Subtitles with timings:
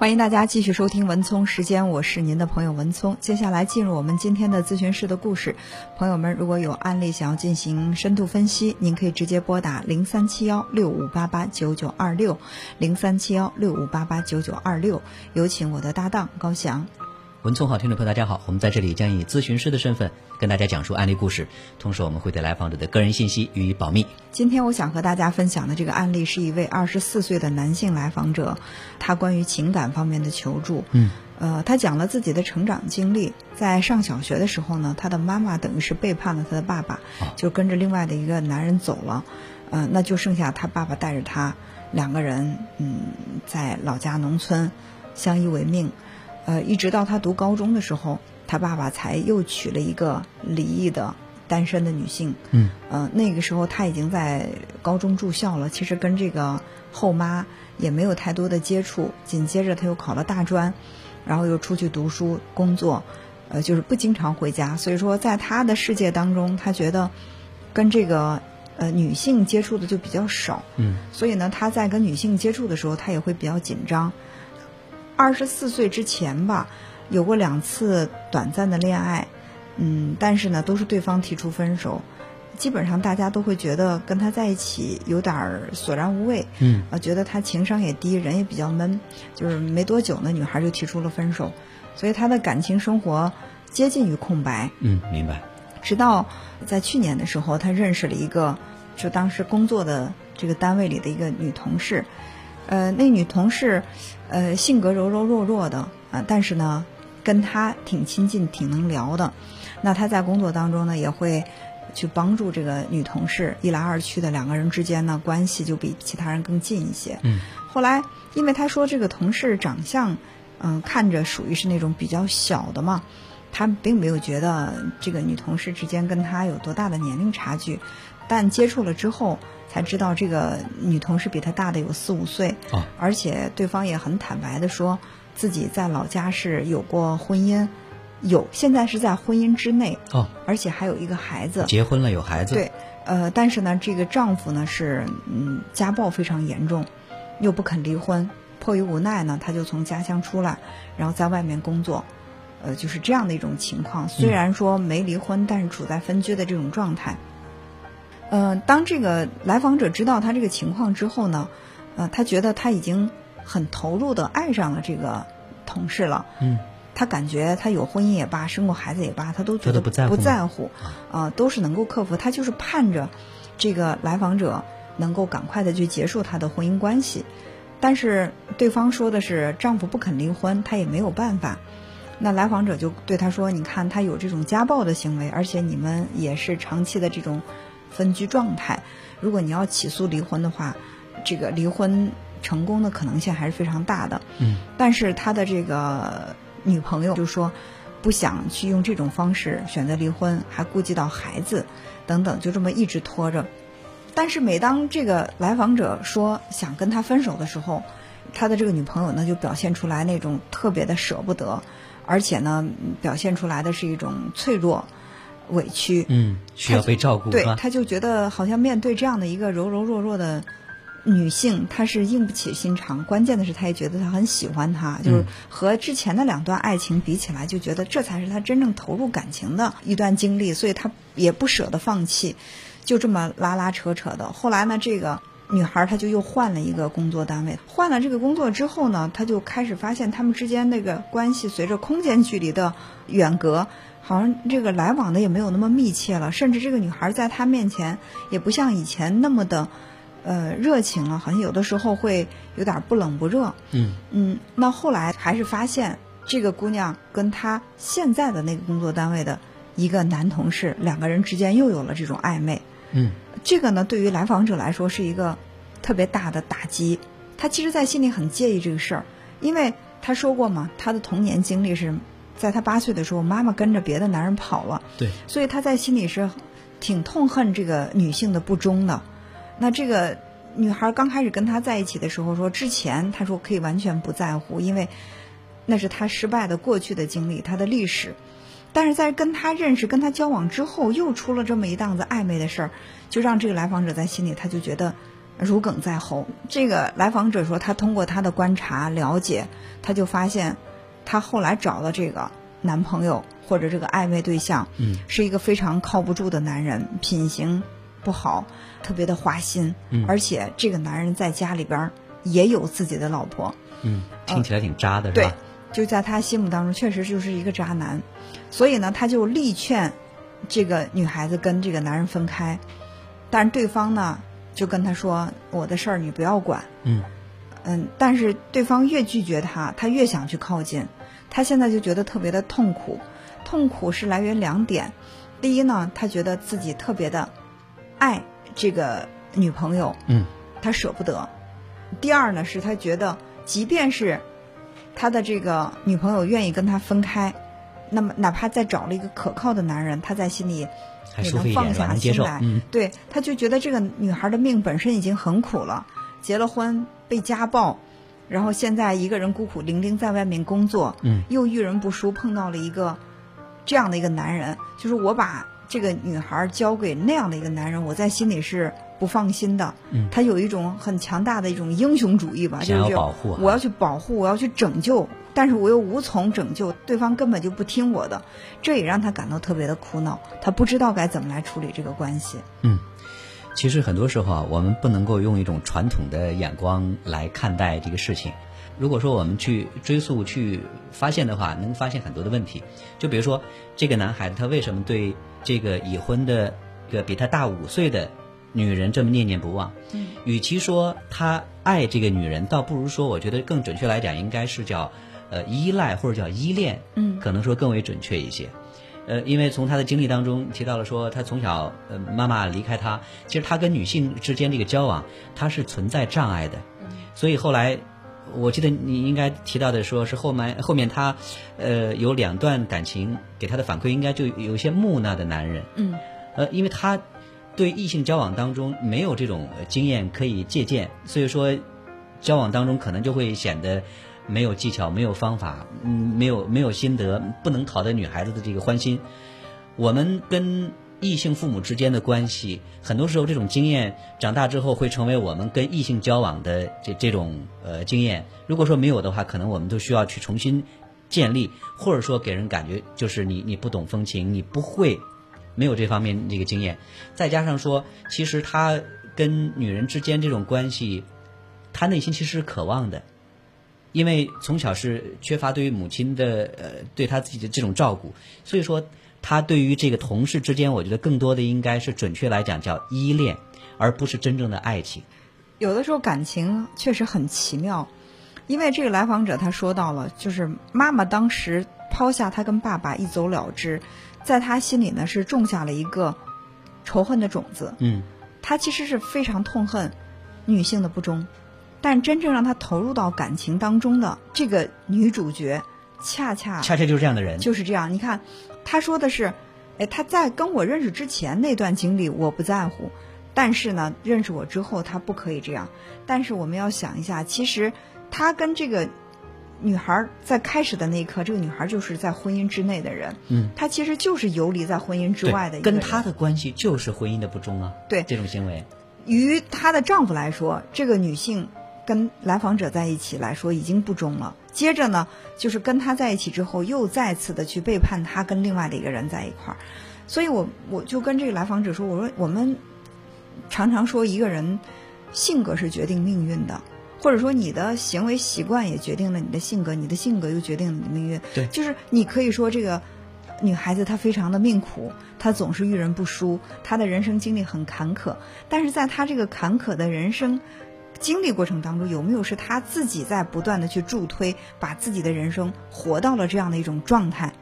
[0.00, 3.18] 欢迎大家继续收听文聪时间，我是您的朋友文聪。
[3.20, 5.54] 接下来进入我们今天的咨询室的故事。
[5.98, 12.38] 朋友们，如果有案例想要进行深度分析，您可以直接拨打零三七幺六五八八九九二六
[12.78, 15.02] 零三七幺六五八八九九二六。
[15.34, 16.86] 有请我的搭档高翔。
[17.42, 21.48] 文聪好，听众朋友大家好，我们在这里将以咨询师的身份跟大家讲述案例故事，
[21.78, 24.06] 同时我们会对来访者的个人信息予以保密。
[24.30, 28.58] 今天我想和大家分享的这个案例是一位二十四岁的男性来访者，
[28.98, 30.84] 他关于情感方面的求助。
[30.90, 37.00] 嗯，呃，他讲了自己的成长经历，在上小学的时候呢，他的妈妈等于是背叛了他的爸爸，
[37.36, 39.24] 就跟着另外的一个男人走了，
[39.70, 41.54] 呃，那就剩下他爸爸带着他
[41.90, 42.98] 两个人，嗯，
[43.46, 44.70] 在老家农村
[45.14, 45.90] 相依为命。
[46.50, 48.18] 呃，一直到他读高中的时候，
[48.48, 51.14] 他爸爸才又娶了一个离异的
[51.46, 52.34] 单身的女性。
[52.50, 54.48] 嗯，呃，那个时候他已经在
[54.82, 57.46] 高中住校了，其实跟这个后妈
[57.78, 59.12] 也没有太多的接触。
[59.24, 60.74] 紧接着他又考了大专，
[61.24, 63.04] 然后又出去读书工作，
[63.48, 64.76] 呃，就是不经常回家。
[64.76, 67.10] 所以说，在他的世界当中，他觉得
[67.72, 68.42] 跟这个
[68.76, 70.64] 呃女性接触的就比较少。
[70.78, 74.10] 嗯，所以呢，他在跟女性接触的时候，他也会比较紧张。
[75.20, 76.66] 二十四岁之前吧，
[77.10, 79.28] 有过两次短暂的恋爱，
[79.76, 82.00] 嗯，但是呢，都是对方提出分手，
[82.56, 88.98] 基本上大家都会觉得跟他在一起有点儿索然无味，嗯，啊，觉得他情商也低，人也比较闷，
[89.34, 91.52] 就是没多久呢，女孩就提出了分手，
[91.96, 93.30] 所以他的感情生活
[93.70, 95.42] 接近于空白，嗯，明白。
[95.82, 96.30] 直到
[96.64, 98.58] 在去年的时候，他认识了一个，
[98.96, 102.06] 就当时工作的这个单位里的一个女同事。
[102.66, 103.82] 呃，那女同事，
[104.28, 106.84] 呃，性格柔柔弱弱的啊，但是呢，
[107.24, 109.32] 跟他挺亲近，挺能聊的。
[109.82, 111.44] 那他在工作当中呢，也会
[111.94, 117.18] 去帮助这个女同事，一来二去的，两个人之间呢，关系就比其他人更近一些。
[117.22, 117.40] 嗯。
[117.68, 118.02] 后来，
[118.34, 120.16] 因为他说这个同事长相，
[120.60, 123.02] 嗯，看着属于是那种比较小的嘛，
[123.52, 127.80] 他并没有觉得这个女同事之间跟他有多大的年龄差距，
[128.30, 129.38] 但接触了之后。
[129.72, 132.56] 才知道这个女同事比他大的有四五岁，
[132.98, 134.98] 而且对方也很坦白的说
[135.36, 137.68] 自己在老家是有过婚姻，
[138.20, 142.72] 有现在是在婚姻之内，哦，而且还有一个孩子，结婚了有孩子，对，
[143.04, 146.84] 呃，但是呢，这个丈夫呢是嗯家暴非常严重，
[147.38, 150.58] 又不肯离婚，迫于无奈呢，他就从家乡出来，
[150.96, 152.04] 然后在外面工作，
[152.64, 154.08] 呃，就是这样的一种情况。
[154.08, 157.16] 虽然说没离婚，但是处在分居的这种状态。
[158.30, 161.48] 嗯，当这个来访者知道他这个情况之后呢，
[161.96, 163.10] 呃，他觉得他已经
[163.44, 165.26] 很投入的爱上了这个
[165.66, 166.26] 同事了。
[166.40, 166.58] 嗯，
[166.94, 170.70] 他感觉他有婚姻也罢，生过孩子也罢，他都觉得不在乎，不在乎，
[171.10, 172.16] 啊，都是能够克服。
[172.16, 173.08] 他就是盼着
[173.58, 174.62] 这个来访者
[174.96, 177.24] 能够赶快的去结束他的婚姻关系，
[177.80, 181.58] 但是对方说的是丈夫不肯离婚，他也没有办法。
[182.20, 187.42] 那来访者就对他说：“你看，他有这种家暴的行为，而且你们也是长期的这种。”
[187.90, 188.82] 分居状态，
[189.20, 190.76] 如果你要起诉离婚的话，
[191.24, 192.12] 这个离婚
[192.42, 194.22] 成功的可能性还是非常大的。
[194.38, 197.52] 嗯，但是他的这个女朋友就说
[198.00, 201.66] 不想去用这种方式选择离婚，还顾及到孩子
[202.06, 203.46] 等等，就这么一直拖着。
[204.14, 207.82] 但是每当这个来访者说想跟他分手的时候，
[208.32, 211.62] 他的这个女朋友呢就表现出来那种特别的舍不得，
[212.06, 212.66] 而且呢
[213.02, 214.86] 表现出来的是一种脆弱。
[215.50, 220.42] 委屈，嗯，需要被照顾，对，他就觉得好像面对这样的一个柔柔弱弱的
[221.04, 223.04] 女性，他是硬不起心肠。
[223.04, 232.36] 关键的是，他也觉得他很喜欢她，就是和之前的两段爱情比起来，就觉得这才是他真正投入感情的一段经历，所以他也不舍得放弃，
[232.84, 234.32] 就这么拉拉扯扯的。
[234.32, 242.74] 后来呢，这个女孩她就又换了一个工作单位，换了这个工作之后呢，她就开始发现他们之间那个关系随着空间距离的
[243.06, 243.66] 远隔。
[244.10, 247.98] 好像这个来往的也没有那么密切了，甚至这个女孩在他面前
[248.32, 249.68] 也不像以前那么的，
[250.24, 251.16] 呃，热情了。
[251.20, 252.26] 好像有的时候会
[252.56, 253.54] 有点不冷不热。
[253.70, 259.38] 嗯嗯，那后来还是发现这个姑娘跟她现在的那个工作单位的
[259.76, 262.62] 一个男同事，两个人之间又有了这种暧昧。
[262.90, 263.12] 嗯，
[263.44, 265.38] 这个呢，对于来访者来说是一个
[265.82, 266.98] 特别大的打击。
[267.38, 269.04] 他其实，在心里很介意这个事儿，
[269.40, 271.94] 因为他说过嘛，他的童年经历是。
[272.40, 276.30] 在他八岁的时候，妈妈跟着别的男人跑了，对，所以他在心里是
[276.80, 279.02] 挺痛恨这个女性的不忠的。
[279.58, 280.16] 那这个
[280.56, 284.88] 女孩刚开始跟他在一起的时候，说之前他说可以完全不在乎，因为
[285.66, 288.14] 那是他失败的过去的经历，他的历史。
[288.72, 292.70] 但是在跟他认识、跟他交往之后，又出了这么一档子暧昧的事儿，
[293.10, 294.94] 就让这个来访者在心里他就觉得
[295.38, 296.26] 如鲠在喉。
[296.48, 299.48] 这个来访者说，他通过他的观察了解，
[299.82, 300.56] 他就发现，
[301.04, 302.30] 他后来找的这个
[302.62, 307.62] 男朋友或者这个暧昧对象，嗯，是一个非常靠不住的男人，品行
[308.02, 308.44] 不好，
[308.82, 310.04] 特别的花心，嗯。
[310.06, 311.90] 而且这个男人在家里边
[312.22, 315.32] 也有自己的老婆，嗯，听起来挺渣的，是对？，
[315.72, 318.02] 就在他心目当中，确实就是一个渣男，
[318.50, 319.92] 所以呢，他就力劝
[320.48, 322.58] 这个女孩子跟这个男人分开，
[323.30, 324.20] 但是对方呢
[324.54, 326.64] 就跟他说：“我的事儿你不要管。
[326.82, 327.02] 嗯”
[327.64, 330.86] 嗯，但是对方越拒绝他，他越想去靠近，
[331.30, 332.98] 他现在就觉得特别的痛苦，
[333.44, 334.92] 痛苦是来源两点，
[335.40, 337.28] 第一呢，他觉得自己特别的
[337.98, 338.22] 爱
[338.54, 340.24] 这个女朋友，嗯，
[340.62, 341.28] 他舍不得；
[342.00, 344.20] 第二呢，是他觉得即便是
[344.94, 347.34] 他的这个女朋友愿意跟他分开，
[347.90, 350.70] 那么哪怕再找了一个可靠的男人，他在心里也？
[351.34, 352.38] 能放下心来。
[352.40, 355.86] 嗯对，他就觉得这个女孩的命本身已经很苦了，
[356.20, 357.78] 结了婚被家暴，
[358.28, 362.96] 然后现在一个人孤苦伶仃在外面工作，嗯又遇人不淑，碰到了一个
[363.64, 369.74] 这样的一个男人，就是我把这个女孩交给那样的一个男人，我在心里是不放心的。
[369.90, 378.22] 嗯他有一种很强大的一种英雄主义吧，就是保护啊我要去保护，我要去拯救，但是我又无从拯救，对方根本就不听我的，
[378.62, 382.38] 这也让他感到特别的苦恼，他不知道该怎么来处理这个关系。
[382.62, 382.78] 嗯。
[383.54, 388.32] 其实很多时候啊，我们不能够用一种传统的眼光来看待这个事情。
[388.78, 390.60] 如果说我们去追溯、去
[390.90, 392.62] 发现的话，能发现很多的问题。
[392.98, 393.42] 就比如说，
[393.76, 395.14] 这个男孩子他为什么对
[395.44, 396.54] 这个已婚的
[396.88, 398.10] 一个比他大五岁的
[398.54, 399.72] 女人这么念念不忘？
[399.92, 404.90] 嗯，与其说他爱这个女人，倒不如说，我觉得更准确来讲，应该是叫
[405.28, 408.48] 呃依赖或者叫依恋，嗯可能说更为准确一些。
[409.06, 415.04] 呃，因为从他的经历当中提到了说，他从小呃妈妈离开他，其实他跟女性之间这个交往，
[415.34, 416.58] 他是存在障碍的，
[417.14, 417.78] 所以后来
[418.34, 421.16] 我记得你应该提到的说是后面后面他
[421.58, 425.94] 呃有两段感情给他的反馈，应该就有一些木讷的男人，嗯。
[426.36, 427.00] 呃，因为他
[427.56, 431.58] 对异性交往当中没有这种呃经验可以借鉴，所以说
[432.20, 433.82] 交往当中可能就会显得
[434.30, 439.00] 没有技巧、没有方法，嗯，没有没有心得，不能讨得女孩子的这个欢心。
[439.76, 448.26] 我们跟异性父母之间的关系，很多时候这种经验长大之后会成为我们跟异性交往的这这种呃经验。
[448.46, 450.64] 如果说没有的话，可能我们都需要去重新
[451.08, 455.00] 建立，或者说给人感觉就是你你不懂风情，你不会
[455.54, 456.78] 没有这方面这个经验，
[457.14, 458.78] 再加上说，其实他
[459.16, 461.04] 跟女人之间这种关系，
[461.72, 463.02] 他内心其实是渴望的，
[463.92, 468.14] 因为从小是缺乏对于母亲的呃对他自己的这种照顾，
[468.44, 468.86] 所以说
[469.22, 473.36] 他对于这个同事之间，我觉得更多的应该是准确来讲叫依恋，
[473.78, 475.02] 而不是真正的爱情。
[475.58, 477.88] 有的时候感情确实很奇妙，
[478.46, 483.80] 因为这个来访者他说到了，就是妈妈当时抛下他跟爸爸一走了之，
[484.24, 486.16] 在他心里呢是种下了一个
[486.84, 487.74] 仇恨的种子。
[487.78, 488.02] 嗯
[488.42, 489.92] 他其实是非常痛恨
[490.46, 491.26] 女性的不忠，
[491.80, 495.62] 但真正让他投入到感情当中的这个女主角，
[496.02, 497.38] 恰恰恰恰就是这样的人。
[497.38, 497.92] 就是这样。
[497.92, 498.20] 你看，
[498.64, 499.32] 他说的是，
[499.78, 502.90] 哎，他在跟我认识之前那段经历我不在乎，
[503.34, 505.68] 但是呢，认识我之后他不可以这样。
[506.06, 507.72] 但是我们要想一下，其实
[508.10, 508.88] 他跟这个
[509.62, 515.80] 女孩在开始的那一刻，这个女孩就是在婚姻之内的人，嗯，她其实就是游离在婚姻之外的一个人。
[515.80, 517.72] 跟他的关系就是婚姻的不忠啊。
[517.88, 518.64] 对这种行为，
[519.04, 521.48] 于她的丈夫来说，这个女性
[521.86, 524.34] 跟来访者在一起来说已经不忠了。
[524.52, 525.08] 接着呢，
[525.38, 529.56] 就是跟他在一起之后，又再次的去背叛他，跟另外的一个人在一块儿。
[530.06, 532.56] 所以我我就跟这个来访者说，我说我们
[533.48, 534.58] 常常说一个人
[535.12, 536.60] 性格是决定命运的，
[537.00, 541.20] 或者说你的行为习惯也决定了你的性格，你的性格又决定了你的命运。
[541.32, 542.82] 对就是你可以说这个
[543.40, 548.16] 女孩子她非常的命苦，她总是遇人不淑，她的人生经历很坎坷，
[548.48, 550.40] 但是在她这个坎坷的人生
[551.00, 557.32] 经历过程当中，有没有是他自己在不断的去助推，把自己的人生活到了这样的一种状态？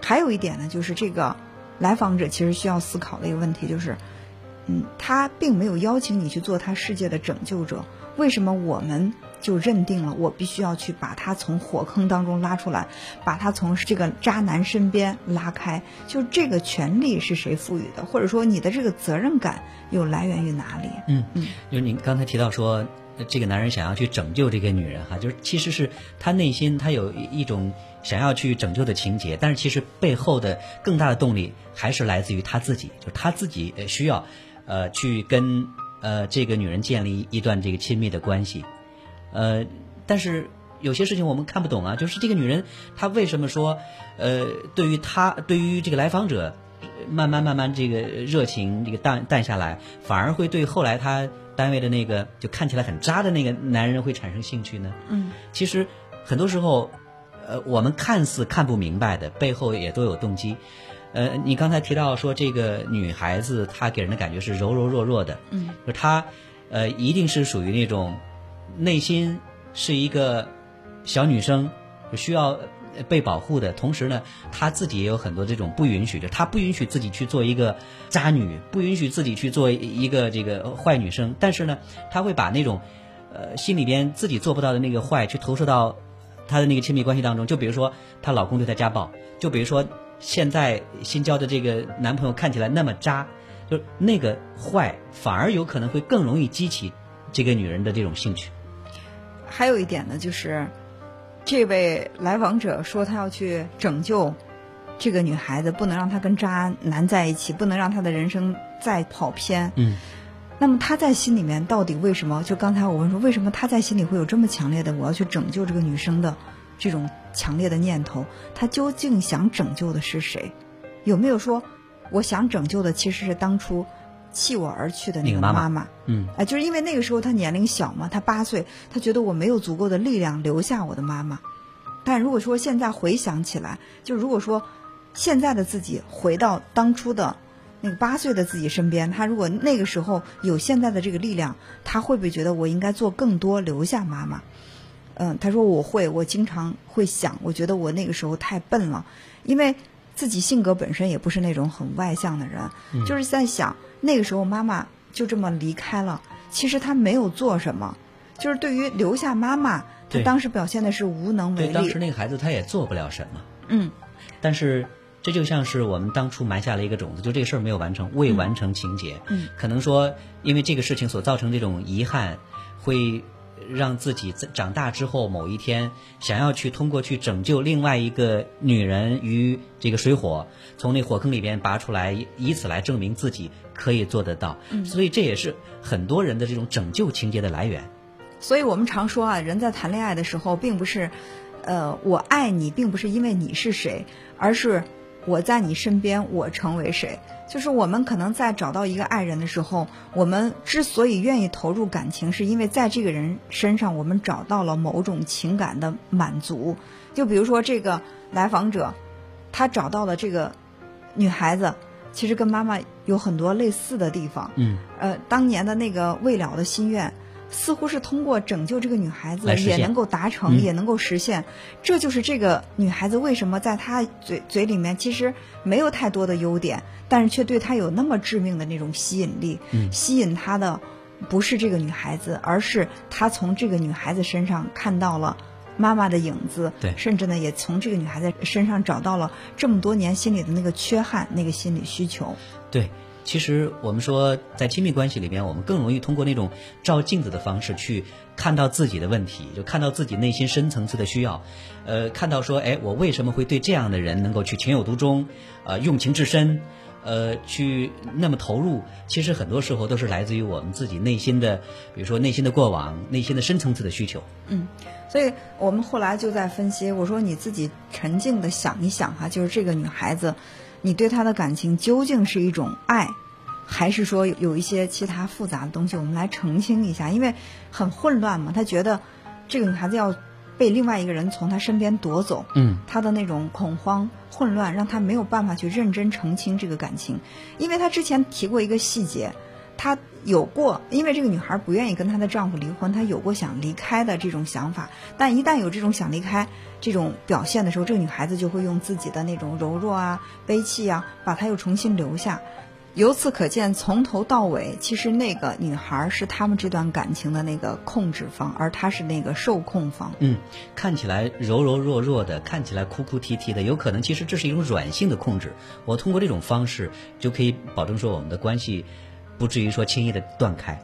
[0.00, 1.36] 还有一点呢，就是这个
[1.78, 3.96] 来访者其实需要思考的一个问题就是，
[4.66, 7.84] 嗯，他并没有邀请你去做他世界的拯救者，
[8.16, 12.88] 为什么我们就认定了我必须要去把他从火坑当中拉出来，
[13.24, 15.82] 把他从这个渣男身边拉开？
[16.06, 20.88] 就这个权利是谁赋予的，或者说你的这个责任感又来源于哪里？
[21.08, 22.88] 嗯嗯，就是您刚才提到说，呃
[23.28, 34.24] 这个男人想要去拯救这个女人哈，就是其实是他内心他有一种想要去拯救的情节，但是其实背后的更大的动力还是来自于他自己，就是他自己需要，
[34.66, 35.68] 呃，去跟
[36.00, 38.64] 呃，这个女人建立一段这个亲密的关系，
[39.32, 39.64] 呃，
[40.06, 40.48] 但是
[40.80, 42.64] 有些事情我们看不懂啊，就是这个女人
[42.96, 43.78] 她为什么说，
[44.18, 46.56] 呃，对于她对于这个来访者，
[47.08, 54.92] 慢慢慢慢这个热情这个淡淡下来，反而会对后来她单位的那个就看起来很渣的那个男人会产生兴趣呢？
[55.08, 55.86] 嗯，其实
[56.24, 56.90] 很多时候，
[57.46, 60.56] 呃，我们看似看不明白的背后也都有动机。
[61.12, 66.24] 呃，你刚才提到说这个女孩子她给人的感觉是柔柔弱弱的，嗯，就她，
[66.70, 68.16] 呃，一定是属于那种
[68.78, 69.38] 内心
[69.74, 70.48] 是一个
[71.04, 71.68] 小女生，
[72.14, 72.58] 需要
[73.08, 73.72] 被保护的。
[73.72, 77.76] 同时呢，她自己也有很多这种不允许，就她不允许自己去做一个
[78.08, 81.34] 渣女，不允许自己去做一个这个坏女生。
[81.38, 81.78] 但是呢，
[82.10, 82.80] 她会把那种
[83.32, 85.96] 呃心里边自己做不到的那个坏，去投射到
[86.46, 87.46] 她的那个亲密关系当中。
[87.46, 89.86] 就比如说她老公对她家暴，就比如说。
[90.24, 93.26] 现在新交的这个男朋友看起来那么渣，
[93.68, 96.92] 就那个坏，反而有可能会更容易激起
[97.32, 98.52] 这个女人的这种兴趣。
[99.48, 100.68] 还有一点呢，就是
[101.44, 104.34] 这位来访者说他要去拯救
[104.98, 109.72] 这个女孩子，不能让她跟渣男在一起，不能让她的人生再跑偏。
[109.76, 109.96] 嗯。
[110.58, 112.44] 那么他在心里面到底为什么？
[112.44, 116.36] 就刚才我问说，为什么他在心里会有这么强烈的我要去拯救这个女生的？
[116.78, 120.52] 这种强烈的念头，他究竟想拯救的是谁？
[121.04, 121.62] 有没有说，
[122.10, 123.86] 我想拯救的其实是当初
[124.32, 125.86] 弃我而去的那个妈妈？
[126.06, 131.38] 嗯，哎，就是因为那个时候她年龄小嘛，她八岁，她觉得我没有足够的力量留下我的妈妈。
[132.04, 134.62] 但如果说现在回想起来，就如果说
[135.14, 137.36] 现在的自己回到当初的
[137.80, 144.42] 那个八岁的自己身边，他如果那个时候有现在的这个力量，他会不会觉得我应该做更多，留下妈妈？
[145.14, 149.04] 嗯，他说我会，我经常会想，我觉得我那个时候太笨了，
[149.44, 149.76] 因为
[150.14, 152.62] 自己性格本身也不是那种很外向的人，
[153.06, 157.96] 就是在想那个时候妈妈就这么离开了，其实他没有做什么，
[158.38, 161.68] 就是对于留下妈妈，他当时表现的是无能为力。
[161.68, 163.40] 对，当时那个孩子他也做不了什么。
[163.68, 163.90] 嗯，
[164.42, 164.86] 但是
[165.22, 169.20] 这就像是我们当初埋下了一个种子，就这个事儿没有完成，未完成情节。
[169.28, 172.38] 嗯，可能说因为这个事情所造成这种遗憾，
[172.82, 173.24] 会。
[173.70, 175.90] 让自己在长大之后某一天，
[176.20, 184.58] 想要去通过去拯救另外一个女人于这个水火，从那火坑里边拔出来，以此来证明自己可以做得到。
[184.84, 187.84] 所以这也是很多人的这种拯救情节的来源。
[188.40, 191.10] 所以我们常说啊，人在谈恋爱的时候，并不是，
[191.64, 194.04] 呃，我爱你，并不是因为你是谁，
[194.36, 194.82] 而是
[195.26, 197.20] 我在你身边，我成为谁。
[197.48, 206.76] 就是我们可能在找到一个爱人的时候，我们之所以愿意投入感情，是因为在这个人身上我们找到了某种情感的满足。
[207.14, 208.94] 就比如说这个来访者，
[209.52, 210.52] 他找到了这个
[211.14, 211.74] 女孩子，
[212.12, 214.50] 其实跟妈妈有很多类似的地方。
[214.56, 214.78] 嗯。
[214.98, 217.12] 呃，当年的那个未了的心愿。
[217.52, 221.44] 似乎是通过拯救这个女孩子也能够达成，也能够实现。
[221.82, 229.60] 这就是这个女孩子为什么在她嘴嘴里面其实没有太多的优点，但是却对她有那么致命的那种吸引力。
[229.92, 230.80] 吸引她的
[231.28, 235.36] 不是这个女孩子，而是她从这个女孩子身上看到了
[235.76, 236.72] 妈妈的影子。
[236.80, 242.34] 对，甚至呢，也从这个女孩子身上找到了这么多年心里的那个缺憾，那个心理需求。
[242.70, 242.90] 对。
[243.24, 246.50] 其实我们说，在亲密关系里面，我们更容易通过那种
[246.82, 248.04] 照镜子的方式去
[248.36, 251.42] 看到自己的问题，就看到自己内心深层次的需要，
[251.86, 255.26] 呃，看到说，哎，我为什么会对这样的人能够去情有独钟，
[255.64, 256.60] 呃，用情至深，
[257.04, 258.82] 呃，去那么投入？
[259.06, 261.58] 其实很多时候都是来自于我们自己内心的，
[261.94, 264.22] 比如说内心的过往、内心的深层次的需求。
[264.48, 264.66] 嗯，
[265.08, 270.34] 所以我们后来就在分析，我说你自己沉静的想一想哈，就是这个女孩子。
[270.82, 273.08] 你对他的感情究竟是一种爱，
[273.64, 275.96] 还是说有一些其他复杂的东西？
[275.96, 277.34] 我们来澄清一下，因为
[277.70, 278.52] 很混乱嘛。
[278.54, 279.00] 他觉得
[279.48, 280.14] 这个女孩子要
[280.58, 287.20] 被另外一个人从他身边夺走，嗯，他的那种恐慌、混乱，让他没有办法去认真澄清这个感情。
[287.58, 289.32] 因为他之前提过一个细节，
[289.76, 294.90] 他有过，因为这个女孩不愿意跟她的丈夫离婚，她有过想离开的这种想法。
[295.18, 296.48] 但一旦有这种想离开，
[296.80, 302.40] 这种表现的时候，这个女孩子就会用自己的那种柔弱啊、悲戚啊，把她又重新留下。
[302.94, 310.12] 由此可见，从头到尾，其实那个女孩是他们这段感情的那个控制方，而她是那个受控方。
[310.18, 310.36] 嗯，
[310.76, 315.54] 看起来柔柔弱弱的，看起来哭哭啼啼的，有可能其实这是一种软性的控制。
[315.86, 318.84] 我通过这种方式就可以保证说我们的关系
[319.38, 320.80] 不至于说轻易的断开。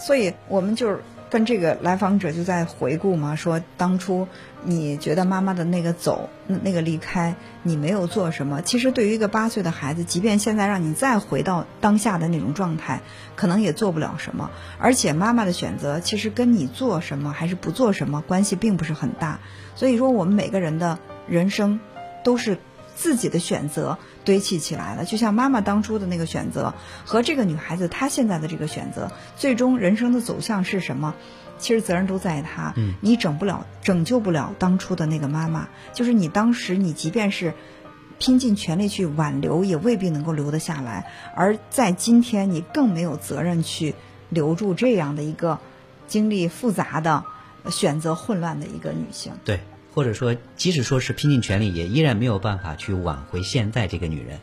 [0.00, 1.00] 所以我们就是。
[1.30, 4.28] 跟这个来访者就在回顾嘛，说当初
[4.62, 8.62] 你觉得妈妈的那个走，那个离开，你没有做什么。
[8.62, 13.00] 其实对于一个八岁的孩子，即便现在让你再回到当下的那种状态，
[13.34, 14.52] 可能也做不了什么。
[14.78, 19.40] 而且妈妈的选择，其实跟你做什么还是不做什么关系并不是很大。
[19.74, 21.80] 所以说，我们每个人的人生
[22.22, 22.58] 都是
[22.94, 25.04] 自己的选择堆砌起来了。
[25.04, 26.74] 就像妈妈当初的那个选择，
[27.04, 31.14] 和这个女孩子她现在的这个选择，最终人生的走向是什么？
[31.58, 32.72] 其实责任都在她。
[32.76, 35.68] 嗯，你整不了、拯救不了当初的那个妈妈。
[35.92, 37.54] 就是你当时，你即便是
[38.18, 41.10] 拼尽全力去挽留，也未必能够留得下来。
[41.34, 43.94] 而在今天，你更没有责任去
[44.28, 45.58] 留住这样的一个
[46.06, 47.24] 经历复杂的。
[47.70, 49.58] 选择混乱的一个女性，对，
[49.94, 54.40] 或者说，即使说是拼尽全力，也依然没有办法去挽回现在这个女人。